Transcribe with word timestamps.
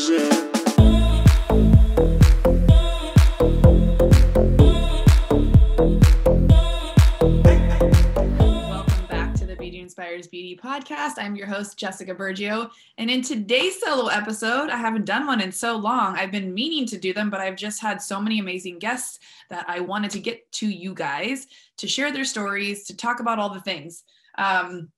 Welcome 0.00 0.40
back 9.10 9.34
to 9.34 9.44
the 9.44 9.56
Beauty 9.58 9.80
Inspires 9.80 10.26
Beauty 10.26 10.56
podcast. 10.56 11.18
I'm 11.18 11.36
your 11.36 11.46
host, 11.46 11.78
Jessica 11.78 12.14
Burgio. 12.14 12.70
And 12.96 13.10
in 13.10 13.20
today's 13.20 13.78
solo 13.78 14.06
episode, 14.06 14.70
I 14.70 14.78
haven't 14.78 15.04
done 15.04 15.26
one 15.26 15.42
in 15.42 15.52
so 15.52 15.76
long. 15.76 16.16
I've 16.16 16.32
been 16.32 16.54
meaning 16.54 16.86
to 16.86 16.96
do 16.96 17.12
them, 17.12 17.28
but 17.28 17.40
I've 17.40 17.56
just 17.56 17.82
had 17.82 18.00
so 18.00 18.22
many 18.22 18.38
amazing 18.38 18.78
guests 18.78 19.18
that 19.50 19.66
I 19.68 19.80
wanted 19.80 20.12
to 20.12 20.18
get 20.18 20.50
to 20.52 20.66
you 20.66 20.94
guys 20.94 21.46
to 21.76 21.86
share 21.86 22.10
their 22.10 22.24
stories, 22.24 22.84
to 22.84 22.96
talk 22.96 23.20
about 23.20 23.38
all 23.38 23.50
the 23.52 23.60
things. 23.60 24.04
Um, 24.38 24.88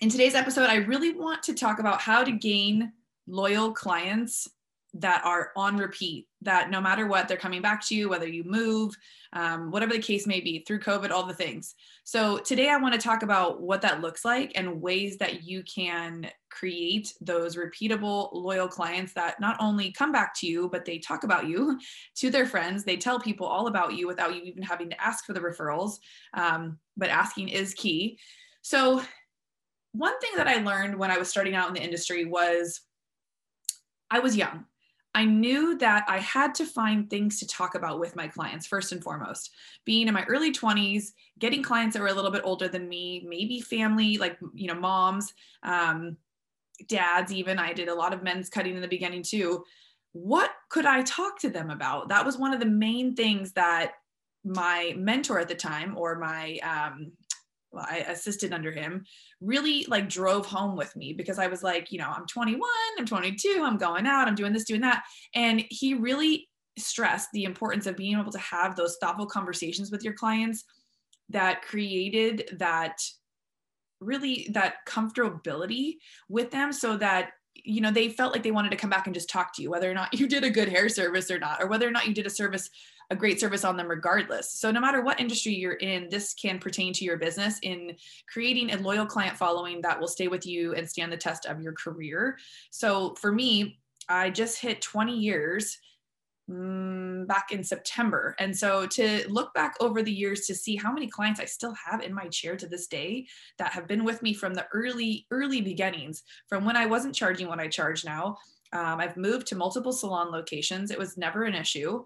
in 0.00 0.10
today's 0.10 0.36
episode, 0.36 0.68
I 0.68 0.76
really 0.76 1.12
want 1.12 1.42
to 1.44 1.54
talk 1.54 1.80
about 1.80 2.00
how 2.00 2.22
to 2.22 2.30
gain 2.30 2.92
loyal 3.26 3.72
clients 3.72 4.48
that 4.94 5.24
are 5.24 5.52
on 5.56 5.78
repeat, 5.78 6.26
that 6.42 6.70
no 6.70 6.78
matter 6.78 7.06
what, 7.06 7.26
they're 7.26 7.36
coming 7.38 7.62
back 7.62 7.84
to 7.86 7.94
you, 7.94 8.10
whether 8.10 8.26
you 8.26 8.44
move, 8.44 8.94
um, 9.32 9.70
whatever 9.70 9.94
the 9.94 9.98
case 9.98 10.26
may 10.26 10.38
be, 10.40 10.62
through 10.66 10.80
COVID, 10.80 11.10
all 11.10 11.24
the 11.24 11.32
things. 11.32 11.74
So, 12.04 12.36
today 12.38 12.68
I 12.68 12.76
want 12.76 12.94
to 12.94 13.00
talk 13.00 13.22
about 13.22 13.62
what 13.62 13.80
that 13.82 14.02
looks 14.02 14.22
like 14.22 14.52
and 14.54 14.82
ways 14.82 15.16
that 15.16 15.44
you 15.44 15.62
can 15.62 16.28
create 16.50 17.14
those 17.22 17.56
repeatable, 17.56 18.28
loyal 18.34 18.68
clients 18.68 19.14
that 19.14 19.40
not 19.40 19.56
only 19.60 19.92
come 19.92 20.12
back 20.12 20.34
to 20.40 20.46
you, 20.46 20.68
but 20.68 20.84
they 20.84 20.98
talk 20.98 21.24
about 21.24 21.46
you 21.46 21.78
to 22.16 22.28
their 22.28 22.46
friends. 22.46 22.84
They 22.84 22.98
tell 22.98 23.18
people 23.18 23.46
all 23.46 23.68
about 23.68 23.94
you 23.94 24.06
without 24.06 24.34
you 24.34 24.42
even 24.42 24.62
having 24.62 24.90
to 24.90 25.02
ask 25.02 25.24
for 25.24 25.32
the 25.32 25.40
referrals. 25.40 25.94
Um, 26.34 26.78
but 26.98 27.08
asking 27.08 27.48
is 27.48 27.72
key. 27.72 28.18
So, 28.60 29.00
one 29.92 30.18
thing 30.20 30.32
that 30.36 30.48
I 30.48 30.62
learned 30.62 30.98
when 30.98 31.10
I 31.10 31.18
was 31.18 31.30
starting 31.30 31.54
out 31.54 31.68
in 31.68 31.74
the 31.74 31.82
industry 31.82 32.26
was 32.26 32.80
I 34.12 34.18
was 34.18 34.36
young. 34.36 34.66
I 35.14 35.24
knew 35.24 35.76
that 35.78 36.04
I 36.06 36.18
had 36.18 36.54
to 36.56 36.66
find 36.66 37.08
things 37.08 37.38
to 37.38 37.46
talk 37.46 37.74
about 37.74 37.98
with 37.98 38.14
my 38.14 38.28
clients 38.28 38.66
first 38.66 38.92
and 38.92 39.02
foremost. 39.02 39.50
Being 39.84 40.06
in 40.06 40.14
my 40.14 40.24
early 40.24 40.52
20s, 40.52 41.12
getting 41.38 41.62
clients 41.62 41.94
that 41.94 42.02
were 42.02 42.08
a 42.08 42.14
little 42.14 42.30
bit 42.30 42.42
older 42.44 42.68
than 42.68 42.88
me, 42.88 43.24
maybe 43.26 43.60
family, 43.60 44.18
like, 44.18 44.38
you 44.54 44.68
know, 44.68 44.74
moms, 44.74 45.32
um, 45.62 46.16
dads, 46.88 47.32
even. 47.32 47.58
I 47.58 47.72
did 47.72 47.88
a 47.88 47.94
lot 47.94 48.12
of 48.12 48.22
men's 48.22 48.48
cutting 48.48 48.74
in 48.74 48.82
the 48.82 48.88
beginning 48.88 49.22
too. 49.22 49.64
What 50.12 50.50
could 50.68 50.86
I 50.86 51.02
talk 51.02 51.38
to 51.40 51.50
them 51.50 51.70
about? 51.70 52.08
That 52.08 52.24
was 52.24 52.36
one 52.36 52.52
of 52.52 52.60
the 52.60 52.66
main 52.66 53.14
things 53.14 53.52
that 53.52 53.92
my 54.44 54.94
mentor 54.96 55.38
at 55.38 55.48
the 55.48 55.54
time 55.54 55.96
or 55.96 56.18
my 56.18 56.58
um, 56.58 57.12
well, 57.72 57.86
I 57.88 57.98
assisted 57.98 58.52
under 58.52 58.70
him, 58.70 59.04
really 59.40 59.84
like 59.88 60.08
drove 60.08 60.46
home 60.46 60.76
with 60.76 60.94
me 60.94 61.12
because 61.12 61.38
I 61.38 61.46
was 61.46 61.62
like, 61.62 61.90
you 61.90 61.98
know, 61.98 62.12
I'm 62.14 62.26
21, 62.26 62.60
I'm 62.98 63.06
22, 63.06 63.62
I'm 63.62 63.78
going 63.78 64.06
out, 64.06 64.28
I'm 64.28 64.34
doing 64.34 64.52
this, 64.52 64.64
doing 64.64 64.82
that. 64.82 65.04
And 65.34 65.64
he 65.70 65.94
really 65.94 66.48
stressed 66.78 67.28
the 67.32 67.44
importance 67.44 67.86
of 67.86 67.96
being 67.96 68.18
able 68.18 68.32
to 68.32 68.38
have 68.38 68.76
those 68.76 68.96
thoughtful 69.00 69.26
conversations 69.26 69.90
with 69.90 70.04
your 70.04 70.14
clients 70.14 70.64
that 71.30 71.62
created 71.62 72.48
that 72.58 72.98
really 74.00 74.48
that 74.52 74.74
comfortability 74.86 75.96
with 76.28 76.50
them 76.50 76.72
so 76.72 76.96
that 76.96 77.30
you 77.64 77.80
know 77.80 77.90
they 77.90 78.08
felt 78.08 78.32
like 78.32 78.42
they 78.42 78.50
wanted 78.50 78.70
to 78.70 78.76
come 78.76 78.90
back 78.90 79.06
and 79.06 79.14
just 79.14 79.30
talk 79.30 79.54
to 79.54 79.62
you 79.62 79.70
whether 79.70 79.90
or 79.90 79.94
not 79.94 80.12
you 80.18 80.26
did 80.26 80.44
a 80.44 80.50
good 80.50 80.68
hair 80.68 80.88
service 80.88 81.30
or 81.30 81.38
not 81.38 81.62
or 81.62 81.66
whether 81.66 81.86
or 81.86 81.90
not 81.90 82.06
you 82.06 82.14
did 82.14 82.26
a 82.26 82.30
service 82.30 82.70
a 83.10 83.16
great 83.16 83.38
service 83.38 83.62
on 83.62 83.76
them 83.76 83.88
regardless. 83.88 84.50
So 84.50 84.70
no 84.70 84.80
matter 84.80 85.02
what 85.02 85.20
industry 85.20 85.54
you're 85.54 85.74
in, 85.74 86.08
this 86.08 86.32
can 86.32 86.58
pertain 86.58 86.94
to 86.94 87.04
your 87.04 87.18
business 87.18 87.58
in 87.60 87.94
creating 88.26 88.72
a 88.72 88.78
loyal 88.78 89.04
client 89.04 89.36
following 89.36 89.82
that 89.82 90.00
will 90.00 90.08
stay 90.08 90.28
with 90.28 90.46
you 90.46 90.74
and 90.74 90.88
stand 90.88 91.12
the 91.12 91.16
test 91.18 91.44
of 91.44 91.60
your 91.60 91.74
career. 91.74 92.38
So 92.70 93.14
for 93.20 93.30
me, 93.30 93.78
I 94.08 94.30
just 94.30 94.58
hit 94.58 94.80
20 94.80 95.16
years 95.16 95.78
mm, 96.52 97.26
back 97.26 97.50
in 97.50 97.64
September. 97.64 98.34
And 98.38 98.56
so 98.56 98.86
to 98.86 99.24
look 99.28 99.54
back 99.54 99.74
over 99.80 100.02
the 100.02 100.12
years 100.12 100.46
to 100.46 100.54
see 100.54 100.76
how 100.76 100.92
many 100.92 101.06
clients 101.06 101.40
I 101.40 101.46
still 101.46 101.74
have 101.86 102.02
in 102.02 102.12
my 102.12 102.28
chair 102.28 102.56
to 102.56 102.66
this 102.66 102.86
day 102.86 103.26
that 103.58 103.72
have 103.72 103.88
been 103.88 104.04
with 104.04 104.22
me 104.22 104.34
from 104.34 104.54
the 104.54 104.66
early, 104.72 105.26
early 105.30 105.60
beginnings, 105.60 106.22
from 106.48 106.64
when 106.64 106.76
I 106.76 106.86
wasn't 106.86 107.14
charging 107.14 107.48
what 107.48 107.60
I 107.60 107.68
charge 107.68 108.04
now. 108.04 108.36
Um, 108.72 109.00
I've 109.00 109.16
moved 109.16 109.46
to 109.48 109.56
multiple 109.56 109.92
salon 109.92 110.30
locations. 110.30 110.90
It 110.90 110.98
was 110.98 111.16
never 111.16 111.44
an 111.44 111.54
issue. 111.54 112.04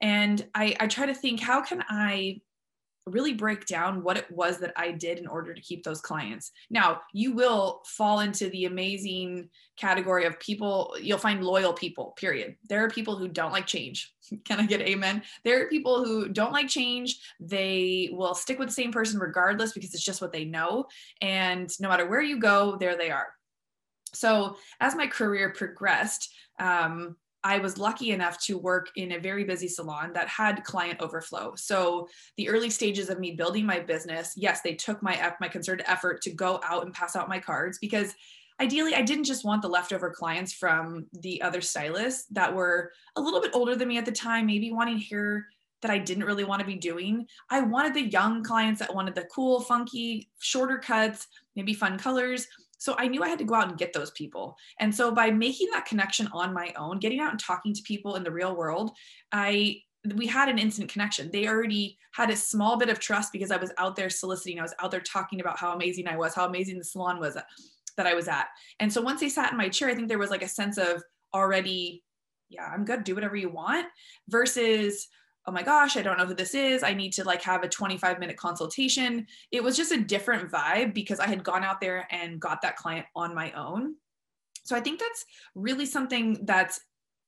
And 0.00 0.44
I, 0.54 0.76
I 0.80 0.86
try 0.86 1.06
to 1.06 1.14
think, 1.14 1.40
how 1.40 1.62
can 1.62 1.82
I 1.88 2.40
really 3.06 3.34
break 3.34 3.66
down 3.66 4.02
what 4.02 4.16
it 4.16 4.30
was 4.30 4.58
that 4.58 4.72
I 4.76 4.92
did 4.92 5.18
in 5.18 5.26
order 5.26 5.54
to 5.54 5.60
keep 5.60 5.82
those 5.82 6.00
clients. 6.00 6.52
Now, 6.70 7.00
you 7.12 7.32
will 7.32 7.82
fall 7.84 8.20
into 8.20 8.48
the 8.50 8.66
amazing 8.66 9.48
category 9.76 10.24
of 10.24 10.38
people, 10.38 10.94
you'll 11.00 11.18
find 11.18 11.42
loyal 11.42 11.72
people, 11.72 12.14
period. 12.16 12.56
There 12.68 12.84
are 12.84 12.90
people 12.90 13.16
who 13.16 13.28
don't 13.28 13.52
like 13.52 13.66
change. 13.66 14.12
Can 14.44 14.60
I 14.60 14.66
get 14.66 14.82
amen? 14.82 15.22
There 15.44 15.62
are 15.62 15.68
people 15.68 16.04
who 16.04 16.28
don't 16.28 16.52
like 16.52 16.68
change. 16.68 17.18
They 17.40 18.10
will 18.12 18.34
stick 18.34 18.58
with 18.58 18.68
the 18.68 18.74
same 18.74 18.92
person 18.92 19.18
regardless 19.18 19.72
because 19.72 19.94
it's 19.94 20.04
just 20.04 20.22
what 20.22 20.32
they 20.32 20.44
know. 20.44 20.86
And 21.20 21.70
no 21.80 21.88
matter 21.88 22.08
where 22.08 22.22
you 22.22 22.38
go, 22.38 22.76
there 22.76 22.96
they 22.96 23.10
are. 23.10 23.28
So, 24.14 24.56
as 24.78 24.94
my 24.94 25.06
career 25.06 25.50
progressed, 25.50 26.32
um, 26.58 27.16
I 27.44 27.58
was 27.58 27.78
lucky 27.78 28.12
enough 28.12 28.38
to 28.44 28.56
work 28.56 28.90
in 28.96 29.12
a 29.12 29.18
very 29.18 29.44
busy 29.44 29.68
salon 29.68 30.12
that 30.14 30.28
had 30.28 30.64
client 30.64 31.00
overflow. 31.00 31.54
So 31.56 32.08
the 32.36 32.48
early 32.48 32.70
stages 32.70 33.10
of 33.10 33.18
me 33.18 33.32
building 33.32 33.66
my 33.66 33.80
business, 33.80 34.34
yes, 34.36 34.60
they 34.60 34.74
took 34.74 35.02
my 35.02 35.34
my 35.40 35.48
concerted 35.48 35.84
effort 35.88 36.22
to 36.22 36.30
go 36.30 36.60
out 36.64 36.84
and 36.84 36.94
pass 36.94 37.16
out 37.16 37.28
my 37.28 37.38
cards 37.38 37.78
because 37.78 38.14
ideally 38.60 38.94
I 38.94 39.02
didn't 39.02 39.24
just 39.24 39.44
want 39.44 39.62
the 39.62 39.68
leftover 39.68 40.10
clients 40.10 40.52
from 40.52 41.06
the 41.20 41.42
other 41.42 41.60
stylists 41.60 42.26
that 42.30 42.54
were 42.54 42.92
a 43.16 43.20
little 43.20 43.40
bit 43.40 43.54
older 43.54 43.74
than 43.74 43.88
me 43.88 43.98
at 43.98 44.04
the 44.04 44.12
time, 44.12 44.46
maybe 44.46 44.70
wanting 44.70 44.98
hair 44.98 45.46
that 45.80 45.90
I 45.90 45.98
didn't 45.98 46.24
really 46.24 46.44
want 46.44 46.60
to 46.60 46.66
be 46.66 46.76
doing. 46.76 47.26
I 47.50 47.60
wanted 47.60 47.94
the 47.94 48.08
young 48.08 48.44
clients 48.44 48.78
that 48.78 48.94
wanted 48.94 49.16
the 49.16 49.28
cool, 49.34 49.60
funky, 49.60 50.28
shorter 50.38 50.78
cuts, 50.78 51.26
maybe 51.56 51.74
fun 51.74 51.98
colors. 51.98 52.46
So 52.82 52.96
I 52.98 53.06
knew 53.06 53.22
I 53.22 53.28
had 53.28 53.38
to 53.38 53.44
go 53.44 53.54
out 53.54 53.68
and 53.68 53.78
get 53.78 53.92
those 53.92 54.10
people. 54.10 54.56
And 54.80 54.92
so 54.92 55.12
by 55.12 55.30
making 55.30 55.68
that 55.70 55.86
connection 55.86 56.28
on 56.32 56.52
my 56.52 56.72
own, 56.76 56.98
getting 56.98 57.20
out 57.20 57.30
and 57.30 57.38
talking 57.38 57.72
to 57.72 57.82
people 57.82 58.16
in 58.16 58.24
the 58.24 58.32
real 58.32 58.56
world, 58.56 58.90
I 59.30 59.76
we 60.16 60.26
had 60.26 60.48
an 60.48 60.58
instant 60.58 60.90
connection. 60.90 61.30
They 61.32 61.46
already 61.46 61.96
had 62.12 62.28
a 62.28 62.34
small 62.34 62.76
bit 62.76 62.88
of 62.88 62.98
trust 62.98 63.32
because 63.32 63.52
I 63.52 63.56
was 63.56 63.70
out 63.78 63.94
there 63.94 64.10
soliciting. 64.10 64.58
I 64.58 64.62
was 64.62 64.74
out 64.80 64.90
there 64.90 65.00
talking 65.00 65.40
about 65.40 65.60
how 65.60 65.76
amazing 65.76 66.08
I 66.08 66.16
was, 66.16 66.34
how 66.34 66.44
amazing 66.44 66.78
the 66.78 66.84
salon 66.84 67.20
was 67.20 67.38
that 67.96 68.06
I 68.06 68.14
was 68.14 68.26
at. 68.26 68.48
And 68.80 68.92
so 68.92 69.00
once 69.00 69.20
they 69.20 69.28
sat 69.28 69.52
in 69.52 69.56
my 69.56 69.68
chair, 69.68 69.88
I 69.88 69.94
think 69.94 70.08
there 70.08 70.18
was 70.18 70.30
like 70.30 70.42
a 70.42 70.48
sense 70.48 70.76
of 70.76 71.04
already, 71.32 72.02
yeah, 72.48 72.64
I'm 72.64 72.84
good, 72.84 73.04
do 73.04 73.14
whatever 73.14 73.36
you 73.36 73.48
want, 73.48 73.86
versus 74.28 75.06
oh 75.46 75.52
my 75.52 75.62
gosh, 75.62 75.96
I 75.96 76.02
don't 76.02 76.18
know 76.18 76.26
who 76.26 76.34
this 76.34 76.54
is. 76.54 76.82
I 76.82 76.94
need 76.94 77.12
to 77.14 77.24
like 77.24 77.42
have 77.42 77.64
a 77.64 77.68
25 77.68 78.18
minute 78.18 78.36
consultation. 78.36 79.26
It 79.50 79.62
was 79.62 79.76
just 79.76 79.92
a 79.92 80.00
different 80.00 80.50
vibe 80.50 80.94
because 80.94 81.20
I 81.20 81.26
had 81.26 81.42
gone 81.42 81.64
out 81.64 81.80
there 81.80 82.06
and 82.10 82.40
got 82.40 82.62
that 82.62 82.76
client 82.76 83.06
on 83.16 83.34
my 83.34 83.50
own. 83.52 83.96
So 84.64 84.76
I 84.76 84.80
think 84.80 85.00
that's 85.00 85.24
really 85.54 85.86
something 85.86 86.38
that's 86.44 86.80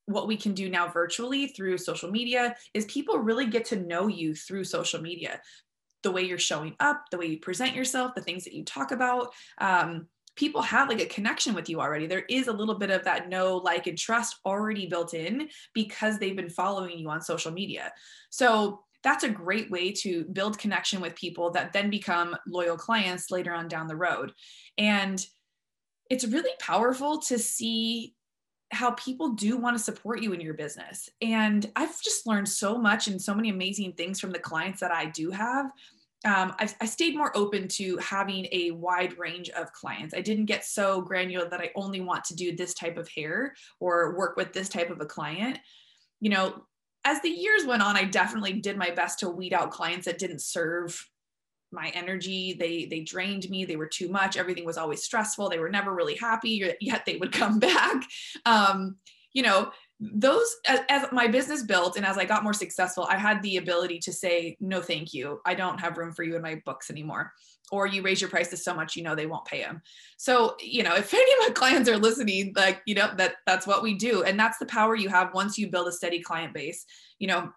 what 0.06 0.28
we 0.28 0.36
can 0.36 0.52
do 0.52 0.68
now 0.68 0.88
virtually 0.88 1.48
through 1.48 1.78
social 1.78 2.10
media 2.10 2.54
is 2.74 2.84
people 2.86 3.18
really 3.18 3.46
get 3.46 3.64
to 3.66 3.76
know 3.76 4.06
you 4.06 4.34
through 4.34 4.64
social 4.64 5.00
media 5.00 5.40
the 6.02 6.10
way 6.10 6.22
you're 6.22 6.38
showing 6.38 6.76
up 6.80 7.04
the 7.10 7.16
way 7.16 7.24
you 7.24 7.38
present 7.38 7.74
yourself 7.74 8.14
the 8.14 8.20
things 8.20 8.44
that 8.44 8.52
you 8.52 8.62
talk 8.64 8.92
about 8.92 9.32
um, 9.58 10.06
people 10.36 10.62
have 10.62 10.88
like 10.88 11.00
a 11.00 11.06
connection 11.06 11.54
with 11.54 11.68
you 11.68 11.80
already. 11.80 12.06
There 12.06 12.24
is 12.28 12.48
a 12.48 12.52
little 12.52 12.74
bit 12.76 12.90
of 12.90 13.04
that 13.04 13.28
know, 13.28 13.56
like, 13.58 13.86
and 13.86 13.96
trust 13.96 14.38
already 14.44 14.86
built 14.86 15.14
in 15.14 15.48
because 15.74 16.18
they've 16.18 16.36
been 16.36 16.50
following 16.50 16.98
you 16.98 17.08
on 17.08 17.20
social 17.20 17.52
media. 17.52 17.92
So 18.30 18.80
that's 19.02 19.24
a 19.24 19.28
great 19.28 19.70
way 19.70 19.92
to 19.92 20.24
build 20.32 20.58
connection 20.58 21.00
with 21.00 21.14
people 21.14 21.50
that 21.50 21.72
then 21.72 21.90
become 21.90 22.36
loyal 22.46 22.76
clients 22.76 23.30
later 23.30 23.52
on 23.52 23.68
down 23.68 23.86
the 23.86 23.96
road. 23.96 24.32
And 24.78 25.24
it's 26.10 26.26
really 26.26 26.52
powerful 26.58 27.18
to 27.22 27.38
see 27.38 28.14
how 28.70 28.92
people 28.92 29.30
do 29.30 29.56
want 29.56 29.76
to 29.76 29.82
support 29.82 30.22
you 30.22 30.32
in 30.32 30.40
your 30.40 30.54
business. 30.54 31.08
And 31.22 31.70
I've 31.76 32.00
just 32.02 32.26
learned 32.26 32.48
so 32.48 32.76
much 32.76 33.06
and 33.06 33.20
so 33.20 33.34
many 33.34 33.50
amazing 33.50 33.92
things 33.92 34.18
from 34.18 34.32
the 34.32 34.38
clients 34.38 34.80
that 34.80 34.90
I 34.90 35.06
do 35.06 35.30
have 35.30 35.70
um, 36.24 36.54
I, 36.58 36.68
I, 36.80 36.86
stayed 36.86 37.16
more 37.16 37.36
open 37.36 37.68
to 37.68 37.98
having 37.98 38.46
a 38.50 38.70
wide 38.70 39.18
range 39.18 39.50
of 39.50 39.72
clients. 39.72 40.14
I 40.14 40.22
didn't 40.22 40.46
get 40.46 40.64
so 40.64 41.02
granular 41.02 41.48
that 41.50 41.60
I 41.60 41.70
only 41.76 42.00
want 42.00 42.24
to 42.24 42.34
do 42.34 42.56
this 42.56 42.72
type 42.72 42.96
of 42.96 43.08
hair 43.08 43.54
or 43.78 44.16
work 44.16 44.36
with 44.36 44.52
this 44.52 44.70
type 44.70 44.88
of 44.90 45.00
a 45.00 45.06
client. 45.06 45.58
You 46.20 46.30
know, 46.30 46.64
as 47.04 47.20
the 47.20 47.28
years 47.28 47.66
went 47.66 47.82
on, 47.82 47.96
I 47.96 48.04
definitely 48.04 48.54
did 48.54 48.78
my 48.78 48.90
best 48.90 49.18
to 49.18 49.28
weed 49.28 49.52
out 49.52 49.70
clients 49.70 50.06
that 50.06 50.18
didn't 50.18 50.40
serve 50.40 50.98
my 51.70 51.88
energy. 51.88 52.56
They 52.58 52.86
they 52.86 53.00
drained 53.00 53.50
me. 53.50 53.66
They 53.66 53.76
were 53.76 53.86
too 53.88 54.08
much. 54.08 54.36
Everything 54.36 54.64
was 54.64 54.78
always 54.78 55.02
stressful. 55.02 55.50
They 55.50 55.58
were 55.58 55.68
never 55.68 55.94
really 55.94 56.16
happy. 56.16 56.74
Yet 56.80 57.04
they 57.04 57.16
would 57.16 57.32
come 57.40 57.58
back. 57.58 58.02
Um, 58.46 58.96
you 59.34 59.42
know, 59.42 59.72
those 60.00 60.56
as, 60.66 60.80
as, 60.88 61.06
my 61.12 61.26
business 61.26 61.62
built 61.62 61.96
and 61.96 62.04
as 62.04 62.18
i 62.18 62.24
got 62.24 62.42
more 62.42 62.52
successful 62.52 63.04
i 63.04 63.16
had 63.16 63.40
the 63.42 63.58
ability 63.58 63.98
to 63.98 64.12
say 64.12 64.56
no 64.60 64.82
thank 64.82 65.14
you. 65.14 65.40
I 65.46 65.54
don't 65.54 65.80
have 65.80 65.96
room 65.96 66.12
for 66.12 66.24
you 66.24 66.36
in 66.36 66.42
my 66.42 66.60
books 66.64 66.90
anymore. 66.90 67.32
Or 67.72 67.86
you 67.86 68.02
raise 68.02 68.20
your 68.20 68.30
prices 68.30 68.64
so 68.64 68.74
much 68.74 68.96
you 68.96 69.02
know 69.02 69.14
they 69.14 69.26
won't 69.26 69.44
pay 69.46 69.62
them 69.62 69.82
so 70.16 70.56
you 70.60 70.82
know 70.82 70.94
if 70.94 71.14
any 71.14 71.32
of 71.32 71.48
my 71.48 71.50
clients 71.54 71.88
are 71.88 71.96
listening 71.96 72.52
like 72.56 72.82
you 72.86 72.94
know 72.94 73.12
that 73.16 73.36
that's 73.46 73.66
what 73.66 73.82
we 73.82 73.94
do. 73.94 74.24
And 74.24 74.38
that's 74.38 74.58
the 74.58 74.66
power 74.66 74.96
you 74.96 75.08
have 75.08 75.32
once 75.32 75.56
you 75.58 75.70
build 75.70 75.88
a 75.88 75.92
steady 75.92 76.20
client 76.20 76.52
base 76.54 76.84
you 77.18 77.28
know. 77.28 77.52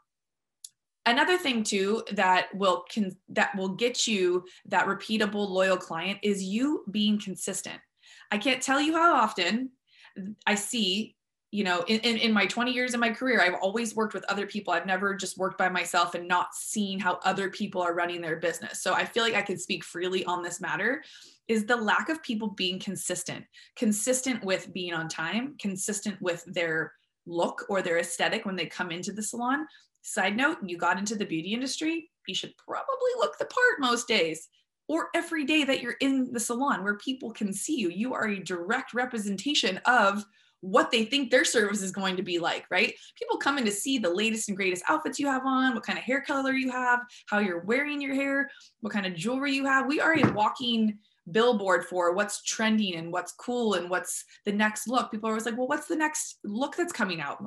Another 1.06 1.38
thing 1.38 1.63
too 1.63 2.04
that 2.12 2.54
will 2.54 2.84
can 2.92 3.16
that 3.30 3.56
will 3.56 3.69
get 3.69 4.07
you 4.07 4.44
that 4.66 4.88
repeatable 4.88 5.50
loyal 5.50 5.78
client 5.78 6.19
is 6.22 6.44
you 6.44 6.84
being 6.92 7.18
consistent. 7.19 7.80
I 8.30 8.38
can't 8.38 8.62
tell 8.62 8.81
you 8.81 8.94
how 8.94 9.16
often 9.16 9.72
i 10.45 10.56
see 10.56 11.16
you 11.51 11.63
know 11.63 11.83
in, 11.88 11.99
in, 12.01 12.17
in, 12.17 12.33
my 12.33 12.45
20 12.45 12.71
years 12.71 12.94
in 12.94 12.99
my 12.99 13.09
career 13.09 13.41
i've 13.41 13.59
always 13.61 13.95
worked 13.95 14.13
with 14.13 14.25
other 14.25 14.45
people. 14.45 14.73
I've 14.73 14.85
never 14.85 15.15
just 15.15 15.38
worked 15.38 15.57
by 15.57 15.69
myself 15.69 16.13
and 16.13 16.27
not 16.27 16.53
seen 16.53 16.99
how 16.99 17.19
other 17.23 17.49
people 17.49 17.81
are 17.81 17.94
running 17.94 18.21
their 18.21 18.38
business. 18.38 18.81
So 18.81 18.94
i 18.94 19.05
feel 19.05 19.23
like 19.23 19.35
i 19.35 19.41
can 19.41 19.57
speak 19.57 19.83
freely 19.83 20.25
on 20.25 20.44
this 20.44 20.59
matter 20.59 21.03
is 21.47 21.65
the 21.65 21.77
lack 21.77 22.09
of 22.09 22.21
people 22.23 22.49
being 22.49 22.79
consistent 22.79 23.45
consistent 23.75 24.44
with 24.44 24.73
being 24.73 24.94
on 24.94 25.07
time 25.07 25.55
consistent 25.59 26.21
with 26.21 26.44
their 26.47 26.94
look 27.25 27.65
or 27.69 27.81
their 27.81 28.00
aesthetic 28.00 28.45
when 28.45 28.55
they 28.55 28.65
come 28.65 28.91
into 28.91 29.11
the 29.11 29.23
salon. 29.23 29.65
Side 30.01 30.38
note 30.38 30.57
you 30.65 30.77
got 30.77 30.97
into 30.97 31.15
the 31.15 31.25
beauty 31.25 31.53
industry 31.53 32.09
you 32.27 32.35
should 32.35 32.55
probably 32.57 33.11
look 33.17 33.38
the 33.38 33.45
part 33.45 33.79
most 33.79 34.07
days 34.07 34.50
or 34.88 35.07
every 35.15 35.45
day 35.45 35.63
that 35.63 35.81
you're 35.81 35.97
in 36.00 36.31
the 36.31 36.39
salon 36.39 36.83
where 36.83 36.97
people 36.97 37.31
can 37.31 37.51
see 37.51 37.77
you. 37.77 37.89
You 37.89 38.13
are 38.13 38.27
a 38.27 38.39
direct 38.39 38.93
representation 38.93 39.77
of 39.85 40.25
what 40.62 40.92
they 40.92 41.06
think 41.06 41.30
their 41.30 41.45
service 41.45 41.81
is 41.81 41.92
going 41.92 42.15
to 42.18 42.24
be 42.24 42.39
like, 42.39 42.65
right? 42.71 42.94
People 43.18 43.38
come 43.38 43.57
in 43.57 43.65
to 43.65 43.71
see 43.71 43.98
the 43.98 44.09
latest 44.09 44.50
and 44.50 44.57
greatest 44.57 44.83
outfits 44.88 45.19
you 45.19 45.27
have 45.27 45.45
on, 45.45 45.75
what 45.75 45.86
kind 45.86 45.98
of 45.98 46.04
hair 46.04 46.21
color 46.21 46.54
you 46.54 46.71
have, 46.71 47.00
how 47.27 47.39
you're 47.39 47.62
wearing 47.62 48.01
your 48.01 48.15
hair, 48.15 48.50
what 48.81 48.94
kind 48.94 49.06
of 49.06 49.13
jewelry 49.13 49.54
you 49.54 49.65
have. 49.65 49.88
We 49.88 50.01
are 50.01 50.18
a 50.18 50.31
walking 50.33 50.98
billboard 51.31 51.86
for 51.86 52.13
what's 52.13 52.44
trending 52.44 52.95
and 52.95 53.12
what's 53.12 53.33
cool 53.33 53.75
and 53.75 53.89
what's 53.89 54.24
the 54.45 54.51
next 54.51 54.88
look. 54.88 55.12
People 55.12 55.30
are 55.30 55.33
always 55.33 55.45
like, 55.45 55.57
well, 55.57 55.68
what's 55.68 55.88
the 55.88 55.95
next 55.95 56.39
look 56.44 56.75
that's 56.75 56.94
coming 56.94 57.21
out? 57.21 57.44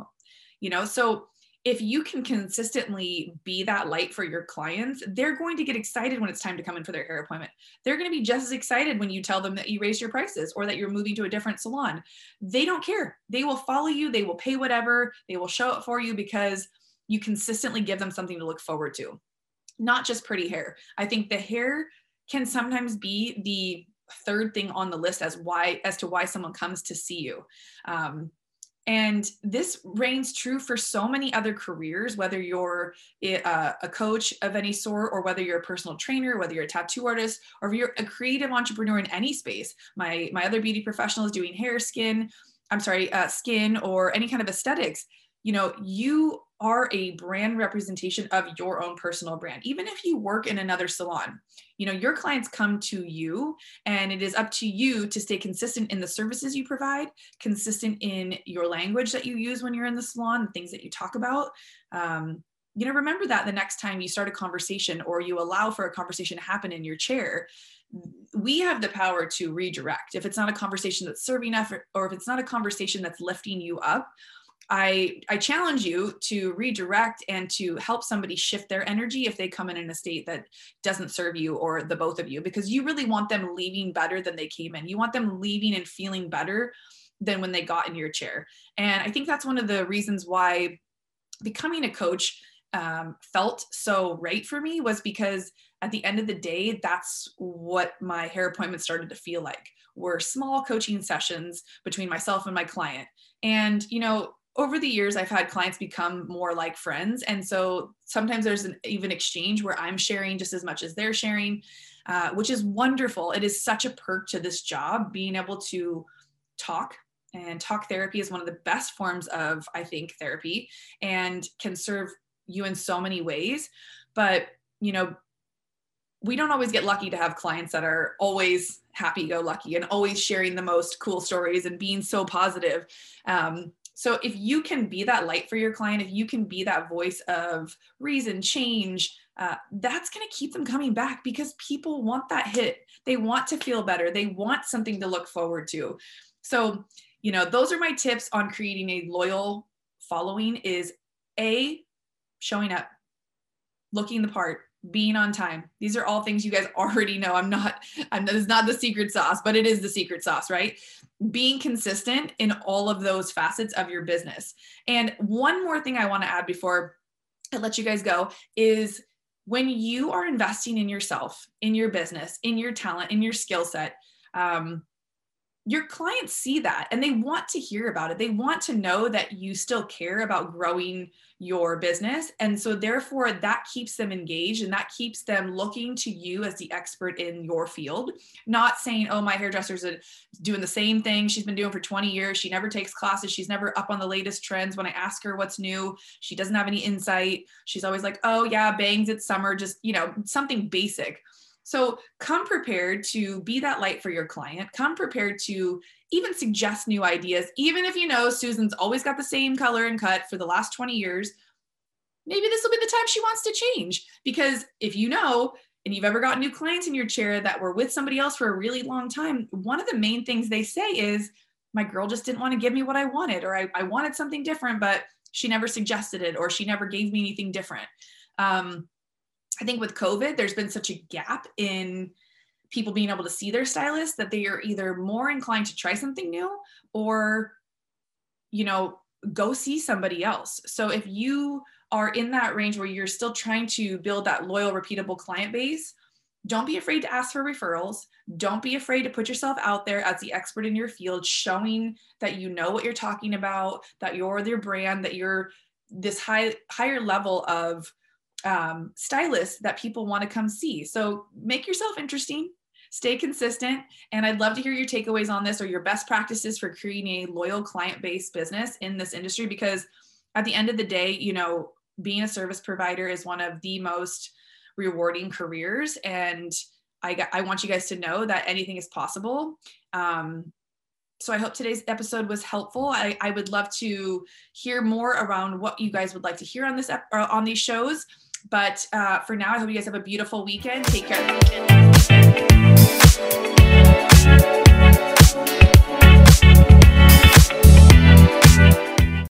You 0.60 0.70
know, 0.70 0.84
so 0.84 1.26
if 1.64 1.82
you 1.82 2.02
can 2.02 2.22
consistently 2.22 3.34
be 3.44 3.62
that 3.64 3.88
light 3.88 4.14
for 4.14 4.24
your 4.24 4.44
clients, 4.44 5.02
they're 5.08 5.36
going 5.36 5.58
to 5.58 5.64
get 5.64 5.76
excited 5.76 6.18
when 6.18 6.30
it's 6.30 6.40
time 6.40 6.56
to 6.56 6.62
come 6.62 6.76
in 6.76 6.84
for 6.84 6.92
their 6.92 7.04
hair 7.04 7.20
appointment. 7.20 7.50
They're 7.84 7.98
going 7.98 8.10
to 8.10 8.16
be 8.16 8.22
just 8.22 8.46
as 8.46 8.52
excited 8.52 8.98
when 8.98 9.10
you 9.10 9.22
tell 9.22 9.42
them 9.42 9.54
that 9.56 9.68
you 9.68 9.78
raise 9.78 10.00
your 10.00 10.10
prices 10.10 10.54
or 10.56 10.64
that 10.64 10.78
you're 10.78 10.88
moving 10.88 11.14
to 11.16 11.24
a 11.24 11.28
different 11.28 11.60
salon. 11.60 12.02
They 12.40 12.64
don't 12.64 12.84
care. 12.84 13.18
They 13.28 13.44
will 13.44 13.56
follow 13.56 13.88
you, 13.88 14.10
they 14.10 14.22
will 14.22 14.36
pay 14.36 14.56
whatever, 14.56 15.12
they 15.28 15.36
will 15.36 15.48
show 15.48 15.70
up 15.70 15.84
for 15.84 16.00
you 16.00 16.14
because 16.14 16.66
you 17.08 17.20
consistently 17.20 17.82
give 17.82 17.98
them 17.98 18.10
something 18.10 18.38
to 18.38 18.46
look 18.46 18.60
forward 18.60 18.94
to. 18.94 19.20
Not 19.78 20.06
just 20.06 20.24
pretty 20.24 20.48
hair. 20.48 20.76
I 20.96 21.04
think 21.06 21.28
the 21.28 21.38
hair 21.38 21.88
can 22.30 22.46
sometimes 22.46 22.96
be 22.96 23.42
the 23.44 23.84
third 24.24 24.54
thing 24.54 24.70
on 24.70 24.90
the 24.90 24.96
list 24.96 25.22
as 25.22 25.36
why 25.36 25.80
as 25.84 25.96
to 25.98 26.06
why 26.06 26.24
someone 26.24 26.52
comes 26.52 26.82
to 26.82 26.94
see 26.94 27.20
you. 27.20 27.44
Um, 27.84 28.30
and 28.90 29.30
this 29.44 29.78
reigns 29.84 30.32
true 30.32 30.58
for 30.58 30.76
so 30.76 31.06
many 31.06 31.32
other 31.32 31.54
careers, 31.54 32.16
whether 32.16 32.40
you're 32.40 32.94
a, 33.22 33.34
a, 33.84 33.88
coach 33.88 34.34
of 34.42 34.56
any 34.56 34.72
sort, 34.72 35.10
or 35.12 35.20
whether 35.22 35.40
you're 35.40 35.60
a 35.60 35.62
personal 35.62 35.96
trainer, 35.96 36.38
whether 36.38 36.54
you're 36.54 36.64
a 36.64 36.66
tattoo 36.66 37.06
artist, 37.06 37.38
or 37.62 37.68
if 37.68 37.78
you're 37.78 37.92
a 37.98 38.04
creative 38.04 38.50
entrepreneur 38.50 38.98
in 38.98 39.08
any 39.12 39.32
space. 39.32 39.76
My, 39.94 40.28
my 40.32 40.44
other 40.44 40.60
beauty 40.60 40.80
professional 40.80 41.24
is 41.24 41.30
doing 41.30 41.54
hair, 41.54 41.78
skin, 41.78 42.30
I'm 42.72 42.80
sorry, 42.80 43.12
uh, 43.12 43.28
skin, 43.28 43.76
or 43.76 44.12
any 44.12 44.26
kind 44.26 44.42
of 44.42 44.48
aesthetics. 44.48 45.06
You 45.44 45.52
know, 45.52 45.72
you 45.80 46.40
are 46.60 46.88
a 46.92 47.12
brand 47.12 47.58
representation 47.58 48.28
of 48.32 48.46
your 48.58 48.82
own 48.82 48.96
personal 48.96 49.36
brand. 49.36 49.62
Even 49.64 49.86
if 49.86 50.04
you 50.04 50.16
work 50.16 50.46
in 50.46 50.58
another 50.58 50.88
salon 50.88 51.40
you 51.80 51.86
know 51.86 51.92
your 51.92 52.12
clients 52.12 52.46
come 52.46 52.78
to 52.78 53.04
you 53.04 53.56
and 53.86 54.12
it 54.12 54.20
is 54.20 54.34
up 54.34 54.50
to 54.50 54.68
you 54.68 55.06
to 55.06 55.18
stay 55.18 55.38
consistent 55.38 55.90
in 55.90 55.98
the 55.98 56.06
services 56.06 56.54
you 56.54 56.62
provide 56.62 57.08
consistent 57.40 57.96
in 58.02 58.36
your 58.44 58.68
language 58.68 59.12
that 59.12 59.24
you 59.24 59.38
use 59.38 59.62
when 59.62 59.72
you're 59.72 59.86
in 59.86 59.94
the 59.94 60.02
salon 60.02 60.42
and 60.42 60.52
things 60.52 60.70
that 60.70 60.84
you 60.84 60.90
talk 60.90 61.14
about. 61.14 61.48
Um, 61.90 62.44
you 62.76 62.84
know 62.84 62.92
remember 62.92 63.26
that 63.26 63.46
the 63.46 63.52
next 63.52 63.80
time 63.80 64.02
you 64.02 64.08
start 64.08 64.28
a 64.28 64.30
conversation 64.30 65.00
or 65.00 65.22
you 65.22 65.40
allow 65.40 65.70
for 65.70 65.86
a 65.86 65.92
conversation 65.92 66.36
to 66.36 66.44
happen 66.44 66.70
in 66.70 66.84
your 66.84 66.96
chair 66.96 67.48
we 68.34 68.60
have 68.60 68.80
the 68.80 68.88
power 68.88 69.26
to 69.26 69.52
redirect. 69.52 70.14
If 70.14 70.24
it's 70.24 70.36
not 70.36 70.48
a 70.48 70.52
conversation 70.52 71.08
that's 71.08 71.26
serving 71.26 71.54
effort 71.54 71.86
or 71.92 72.06
if 72.06 72.12
it's 72.12 72.28
not 72.28 72.38
a 72.38 72.44
conversation 72.44 73.02
that's 73.02 73.20
lifting 73.20 73.60
you 73.60 73.80
up 73.80 74.08
I, 74.70 75.20
I 75.28 75.36
challenge 75.36 75.84
you 75.84 76.14
to 76.20 76.52
redirect 76.52 77.24
and 77.28 77.50
to 77.50 77.76
help 77.76 78.04
somebody 78.04 78.36
shift 78.36 78.68
their 78.68 78.88
energy 78.88 79.26
if 79.26 79.36
they 79.36 79.48
come 79.48 79.68
in 79.68 79.76
in 79.76 79.90
a 79.90 79.94
state 79.94 80.26
that 80.26 80.46
doesn't 80.84 81.10
serve 81.10 81.34
you 81.34 81.56
or 81.56 81.82
the 81.82 81.96
both 81.96 82.20
of 82.20 82.28
you, 82.28 82.40
because 82.40 82.70
you 82.70 82.84
really 82.84 83.04
want 83.04 83.28
them 83.28 83.56
leaving 83.56 83.92
better 83.92 84.22
than 84.22 84.36
they 84.36 84.46
came 84.46 84.76
in. 84.76 84.86
You 84.86 84.96
want 84.96 85.12
them 85.12 85.40
leaving 85.40 85.74
and 85.74 85.88
feeling 85.88 86.30
better 86.30 86.72
than 87.20 87.40
when 87.40 87.50
they 87.50 87.62
got 87.62 87.88
in 87.88 87.96
your 87.96 88.10
chair. 88.10 88.46
And 88.78 89.02
I 89.02 89.10
think 89.10 89.26
that's 89.26 89.44
one 89.44 89.58
of 89.58 89.66
the 89.66 89.84
reasons 89.86 90.24
why 90.24 90.78
becoming 91.42 91.84
a 91.84 91.90
coach 91.90 92.40
um, 92.72 93.16
felt 93.32 93.64
so 93.72 94.16
right 94.18 94.46
for 94.46 94.60
me 94.60 94.80
was 94.80 95.00
because 95.00 95.50
at 95.82 95.90
the 95.90 96.04
end 96.04 96.18
of 96.20 96.26
the 96.28 96.34
day, 96.34 96.78
that's 96.80 97.34
what 97.38 97.94
my 98.00 98.28
hair 98.28 98.46
appointment 98.46 98.82
started 98.82 99.08
to 99.08 99.16
feel 99.16 99.42
like 99.42 99.66
were 99.96 100.20
small 100.20 100.62
coaching 100.62 101.02
sessions 101.02 101.62
between 101.84 102.08
myself 102.08 102.46
and 102.46 102.54
my 102.54 102.64
client. 102.64 103.08
And, 103.42 103.84
you 103.90 103.98
know, 103.98 104.34
over 104.56 104.78
the 104.78 104.88
years 104.88 105.16
i've 105.16 105.28
had 105.28 105.48
clients 105.48 105.78
become 105.78 106.26
more 106.28 106.54
like 106.54 106.76
friends 106.76 107.22
and 107.24 107.46
so 107.46 107.94
sometimes 108.04 108.44
there's 108.44 108.64
an 108.64 108.76
even 108.84 109.12
exchange 109.12 109.62
where 109.62 109.78
i'm 109.78 109.96
sharing 109.96 110.36
just 110.38 110.52
as 110.52 110.64
much 110.64 110.82
as 110.82 110.94
they're 110.94 111.14
sharing 111.14 111.62
uh, 112.06 112.30
which 112.30 112.50
is 112.50 112.64
wonderful. 112.64 113.30
It 113.32 113.44
is 113.44 113.62
such 113.62 113.84
a 113.84 113.90
perk 113.90 114.26
to 114.28 114.40
this 114.40 114.62
job 114.62 115.12
being 115.12 115.36
able 115.36 115.58
to 115.58 116.04
talk 116.58 116.96
and 117.34 117.60
talk 117.60 117.88
therapy 117.88 118.20
is 118.20 118.30
one 118.30 118.40
of 118.40 118.46
the 118.46 118.58
best 118.64 118.94
forms 118.94 119.28
of 119.28 119.64
i 119.74 119.84
think 119.84 120.12
therapy 120.18 120.68
and 121.00 121.48
can 121.60 121.76
serve 121.76 122.10
you 122.48 122.64
in 122.64 122.74
so 122.74 123.00
many 123.00 123.22
ways 123.22 123.70
but 124.14 124.48
you 124.80 124.92
know 124.92 125.14
we 126.22 126.34
don't 126.34 126.50
always 126.50 126.72
get 126.72 126.84
lucky 126.84 127.08
to 127.08 127.16
have 127.16 127.36
clients 127.36 127.72
that 127.72 127.84
are 127.84 128.16
always 128.18 128.80
happy 128.92 129.28
go 129.28 129.40
lucky 129.40 129.76
and 129.76 129.84
always 129.86 130.20
sharing 130.20 130.56
the 130.56 130.60
most 130.60 130.98
cool 130.98 131.20
stories 131.20 131.66
and 131.66 131.78
being 131.78 132.02
so 132.02 132.24
positive 132.24 132.86
um, 133.26 133.72
so 134.00 134.18
if 134.22 134.34
you 134.34 134.62
can 134.62 134.86
be 134.86 135.04
that 135.04 135.26
light 135.26 135.50
for 135.50 135.56
your 135.56 135.74
client, 135.74 136.00
if 136.00 136.10
you 136.10 136.24
can 136.24 136.44
be 136.44 136.64
that 136.64 136.88
voice 136.88 137.20
of 137.28 137.76
reason, 137.98 138.40
change, 138.40 139.14
uh, 139.36 139.56
that's 139.72 140.08
going 140.08 140.26
to 140.26 140.34
keep 140.34 140.54
them 140.54 140.64
coming 140.64 140.94
back 140.94 141.22
because 141.22 141.52
people 141.58 142.02
want 142.02 142.26
that 142.30 142.46
hit. 142.46 142.78
They 143.04 143.18
want 143.18 143.46
to 143.48 143.58
feel 143.58 143.82
better. 143.82 144.10
They 144.10 144.24
want 144.24 144.64
something 144.64 145.00
to 145.00 145.06
look 145.06 145.28
forward 145.28 145.68
to. 145.72 145.98
So, 146.40 146.86
you 147.20 147.30
know, 147.30 147.44
those 147.44 147.72
are 147.72 147.78
my 147.78 147.92
tips 147.92 148.30
on 148.32 148.48
creating 148.48 148.88
a 148.88 149.06
loyal 149.10 149.68
following 149.98 150.56
is 150.56 150.94
A, 151.38 151.80
showing 152.38 152.72
up, 152.72 152.88
looking 153.92 154.22
the 154.22 154.28
part, 154.28 154.60
being 154.90 155.16
on 155.16 155.32
time. 155.32 155.64
These 155.78 155.96
are 155.96 156.06
all 156.06 156.22
things 156.22 156.44
you 156.44 156.50
guys 156.50 156.68
already 156.76 157.18
know. 157.18 157.34
I'm 157.34 157.50
not, 157.50 157.82
I'm 158.12 158.28
it's 158.28 158.46
not 158.46 158.66
the 158.66 158.74
secret 158.74 159.10
sauce, 159.12 159.38
but 159.44 159.56
it 159.56 159.66
is 159.66 159.80
the 159.80 159.88
secret 159.88 160.22
sauce, 160.22 160.50
right? 160.50 160.78
being 161.30 161.60
consistent 161.60 162.32
in 162.38 162.52
all 162.64 162.88
of 162.88 163.02
those 163.02 163.30
facets 163.30 163.74
of 163.74 163.90
your 163.90 164.02
business. 164.02 164.54
And 164.88 165.14
one 165.18 165.64
more 165.64 165.80
thing 165.80 165.98
I 165.98 166.06
want 166.06 166.22
to 166.22 166.28
add 166.28 166.46
before 166.46 166.96
I 167.52 167.58
let 167.58 167.76
you 167.76 167.84
guys 167.84 168.02
go 168.02 168.30
is 168.56 169.02
when 169.44 169.68
you 169.68 170.12
are 170.12 170.26
investing 170.26 170.78
in 170.78 170.88
yourself, 170.88 171.46
in 171.60 171.74
your 171.74 171.90
business, 171.90 172.38
in 172.42 172.56
your 172.56 172.72
talent, 172.72 173.10
in 173.10 173.20
your 173.20 173.32
skill 173.32 173.64
set, 173.64 173.96
um, 174.32 174.82
your 175.66 175.86
clients 175.86 176.32
see 176.32 176.60
that 176.60 176.88
and 176.90 177.02
they 177.02 177.10
want 177.10 177.46
to 177.48 177.60
hear 177.60 177.88
about 177.88 178.10
it. 178.10 178.18
They 178.18 178.30
want 178.30 178.62
to 178.62 178.74
know 178.74 179.08
that 179.08 179.32
you 179.32 179.54
still 179.54 179.84
care 179.84 180.20
about 180.20 180.52
growing 180.52 181.10
your 181.38 181.76
business. 181.76 182.32
And 182.38 182.58
so, 182.60 182.74
therefore, 182.74 183.32
that 183.32 183.66
keeps 183.72 183.96
them 183.96 184.12
engaged 184.12 184.62
and 184.62 184.72
that 184.72 184.90
keeps 184.96 185.22
them 185.22 185.54
looking 185.54 185.96
to 185.96 186.10
you 186.10 186.44
as 186.44 186.56
the 186.56 186.70
expert 186.72 187.18
in 187.18 187.44
your 187.44 187.66
field, 187.66 188.12
not 188.46 188.78
saying, 188.78 189.08
oh, 189.10 189.20
my 189.20 189.32
hairdresser's 189.32 189.84
uh, 189.84 189.96
doing 190.42 190.60
the 190.60 190.66
same 190.66 191.02
thing 191.02 191.28
she's 191.28 191.44
been 191.44 191.54
doing 191.54 191.72
for 191.72 191.80
20 191.80 192.10
years. 192.10 192.36
She 192.36 192.50
never 192.50 192.68
takes 192.68 192.92
classes. 192.92 193.32
She's 193.32 193.48
never 193.48 193.76
up 193.78 193.90
on 193.90 193.98
the 193.98 194.06
latest 194.06 194.44
trends. 194.44 194.76
When 194.76 194.86
I 194.86 194.90
ask 194.90 195.22
her 195.24 195.36
what's 195.36 195.58
new, 195.58 195.96
she 196.20 196.36
doesn't 196.36 196.54
have 196.54 196.68
any 196.68 196.80
insight. 196.80 197.44
She's 197.64 197.84
always 197.84 198.02
like, 198.02 198.18
oh, 198.22 198.44
yeah, 198.44 198.76
bangs, 198.76 199.08
it's 199.08 199.26
summer, 199.26 199.54
just, 199.54 199.78
you 199.82 199.92
know, 199.92 200.12
something 200.24 200.68
basic. 200.68 201.22
So 201.70 202.00
come 202.18 202.48
prepared 202.48 203.04
to 203.10 203.42
be 203.42 203.60
that 203.60 203.80
light 203.80 204.02
for 204.02 204.10
your 204.10 204.26
client. 204.26 204.72
Come 204.72 204.96
prepared 204.96 205.38
to 205.44 205.80
even 206.10 206.34
suggest 206.34 206.88
new 206.88 207.04
ideas, 207.04 207.46
even 207.56 207.84
if 207.84 207.94
you 207.94 208.08
know 208.08 208.28
Susan's 208.28 208.74
always 208.74 209.04
got 209.04 209.16
the 209.16 209.22
same 209.22 209.56
color 209.56 209.86
and 209.86 209.96
cut 209.96 210.28
for 210.28 210.36
the 210.36 210.44
last 210.44 210.72
20 210.72 210.94
years. 210.94 211.30
Maybe 212.26 212.48
this 212.48 212.64
will 212.64 212.72
be 212.72 212.84
the 212.84 212.90
time 212.90 213.06
she 213.06 213.20
wants 213.20 213.42
to 213.44 213.52
change. 213.52 214.04
Because 214.24 214.64
if 214.80 214.96
you 214.96 215.08
know, 215.08 215.52
and 215.86 215.94
you've 215.94 216.04
ever 216.04 216.18
got 216.18 216.40
new 216.40 216.50
clients 216.50 216.88
in 216.88 216.94
your 216.94 217.06
chair 217.06 217.40
that 217.40 217.60
were 217.60 217.72
with 217.72 217.92
somebody 217.92 218.18
else 218.18 218.34
for 218.34 218.48
a 218.48 218.56
really 218.56 218.82
long 218.82 219.08
time, 219.08 219.46
one 219.52 219.78
of 219.78 219.86
the 219.86 219.96
main 219.96 220.24
things 220.24 220.48
they 220.48 220.64
say 220.64 220.88
is, 220.90 221.30
my 221.72 221.84
girl 221.84 222.08
just 222.08 222.24
didn't 222.24 222.40
want 222.40 222.52
to 222.52 222.58
give 222.58 222.72
me 222.72 222.82
what 222.82 222.96
I 222.96 223.04
wanted, 223.04 223.44
or 223.44 223.56
I, 223.56 223.68
I 223.76 223.84
wanted 223.84 224.16
something 224.16 224.42
different, 224.42 224.80
but 224.80 225.04
she 225.30 225.46
never 225.46 225.68
suggested 225.68 226.20
it, 226.20 226.36
or 226.36 226.50
she 226.50 226.64
never 226.64 226.86
gave 226.86 227.12
me 227.12 227.20
anything 227.20 227.52
different. 227.52 227.86
Um, 228.38 228.88
I 229.60 229.64
think 229.64 229.80
with 229.80 229.94
COVID, 229.94 230.36
there's 230.36 230.54
been 230.54 230.70
such 230.70 230.90
a 230.90 231.02
gap 231.10 231.46
in 231.56 232.10
people 232.70 232.92
being 232.92 233.10
able 233.10 233.24
to 233.24 233.30
see 233.30 233.50
their 233.50 233.64
stylist 233.64 234.16
that 234.16 234.30
they 234.30 234.46
are 234.46 234.60
either 234.62 234.94
more 234.94 235.30
inclined 235.30 235.66
to 235.66 235.76
try 235.76 235.94
something 235.94 236.30
new 236.30 236.50
or, 236.92 237.52
you 238.50 238.64
know, 238.64 238.98
go 239.32 239.52
see 239.52 239.78
somebody 239.78 240.24
else. 240.24 240.60
So 240.66 240.90
if 240.90 241.06
you 241.06 241.62
are 241.92 242.10
in 242.10 242.30
that 242.30 242.54
range 242.54 242.78
where 242.78 242.86
you're 242.86 243.06
still 243.06 243.32
trying 243.32 243.66
to 243.66 243.98
build 243.98 244.24
that 244.24 244.46
loyal, 244.46 244.72
repeatable 244.72 245.18
client 245.18 245.52
base, 245.52 245.94
don't 246.46 246.66
be 246.66 246.78
afraid 246.78 247.02
to 247.02 247.12
ask 247.12 247.32
for 247.32 247.44
referrals. 247.44 248.06
Don't 248.36 248.62
be 248.62 248.76
afraid 248.76 249.02
to 249.02 249.10
put 249.10 249.28
yourself 249.28 249.58
out 249.60 249.84
there 249.84 250.00
as 250.02 250.20
the 250.20 250.32
expert 250.32 250.64
in 250.64 250.76
your 250.76 250.88
field, 250.88 251.26
showing 251.26 251.96
that 252.20 252.36
you 252.36 252.48
know 252.48 252.70
what 252.70 252.84
you're 252.84 252.92
talking 252.94 253.34
about, 253.34 253.84
that 254.00 254.16
you're 254.16 254.38
your 254.38 254.58
brand, 254.58 255.04
that 255.04 255.16
you're 255.16 255.50
this 255.90 256.20
high 256.20 256.54
higher 256.70 257.00
level 257.00 257.44
of 257.46 257.92
um, 258.44 258.92
stylist 258.94 259.62
that 259.62 259.78
people 259.78 260.06
want 260.06 260.22
to 260.22 260.28
come 260.28 260.48
see. 260.48 260.84
So 260.84 261.26
make 261.36 261.66
yourself 261.66 261.98
interesting, 261.98 262.50
stay 262.90 263.16
consistent, 263.16 263.80
and 264.12 264.24
I'd 264.24 264.40
love 264.40 264.54
to 264.56 264.62
hear 264.62 264.72
your 264.72 264.86
takeaways 264.86 265.30
on 265.30 265.44
this 265.44 265.60
or 265.60 265.66
your 265.66 265.82
best 265.82 266.06
practices 266.06 266.58
for 266.58 266.74
creating 266.74 267.08
a 267.08 267.32
loyal 267.32 267.62
client-based 267.62 268.32
business 268.32 268.76
in 268.80 268.96
this 268.96 269.12
industry. 269.12 269.46
Because 269.46 269.86
at 270.34 270.44
the 270.44 270.54
end 270.54 270.68
of 270.68 270.76
the 270.76 270.84
day, 270.84 271.10
you 271.10 271.32
know, 271.32 271.72
being 272.00 272.22
a 272.22 272.28
service 272.28 272.60
provider 272.60 273.08
is 273.08 273.26
one 273.26 273.40
of 273.40 273.60
the 273.60 273.78
most 273.78 274.30
rewarding 274.76 275.30
careers 275.30 275.98
and 276.04 276.52
I, 277.02 277.26
I 277.32 277.40
want 277.40 277.62
you 277.62 277.68
guys 277.68 277.88
to 277.88 277.96
know 277.96 278.24
that 278.26 278.44
anything 278.46 278.76
is 278.76 278.88
possible. 278.88 279.58
Um, 279.92 280.52
so 281.20 281.32
I 281.32 281.38
hope 281.38 281.52
today's 281.52 281.82
episode 281.86 282.28
was 282.28 282.42
helpful. 282.42 282.88
I, 282.88 283.16
I 283.20 283.30
would 283.30 283.50
love 283.50 283.68
to 283.76 284.24
hear 284.52 284.80
more 284.80 285.12
around 285.12 285.60
what 285.60 285.78
you 285.78 285.90
guys 285.90 286.14
would 286.14 286.24
like 286.24 286.38
to 286.38 286.44
hear 286.44 286.64
on 286.64 286.76
this 286.76 286.88
ep- 286.88 287.08
on 287.12 287.44
these 287.44 287.58
shows. 287.58 288.06
But 288.48 288.86
uh, 288.92 289.20
for 289.20 289.36
now, 289.36 289.54
I 289.54 289.58
hope 289.58 289.68
you 289.68 289.74
guys 289.74 289.84
have 289.84 289.94
a 289.94 290.00
beautiful 290.00 290.44
weekend. 290.44 290.84
Take 290.86 291.06
care. 291.06 291.40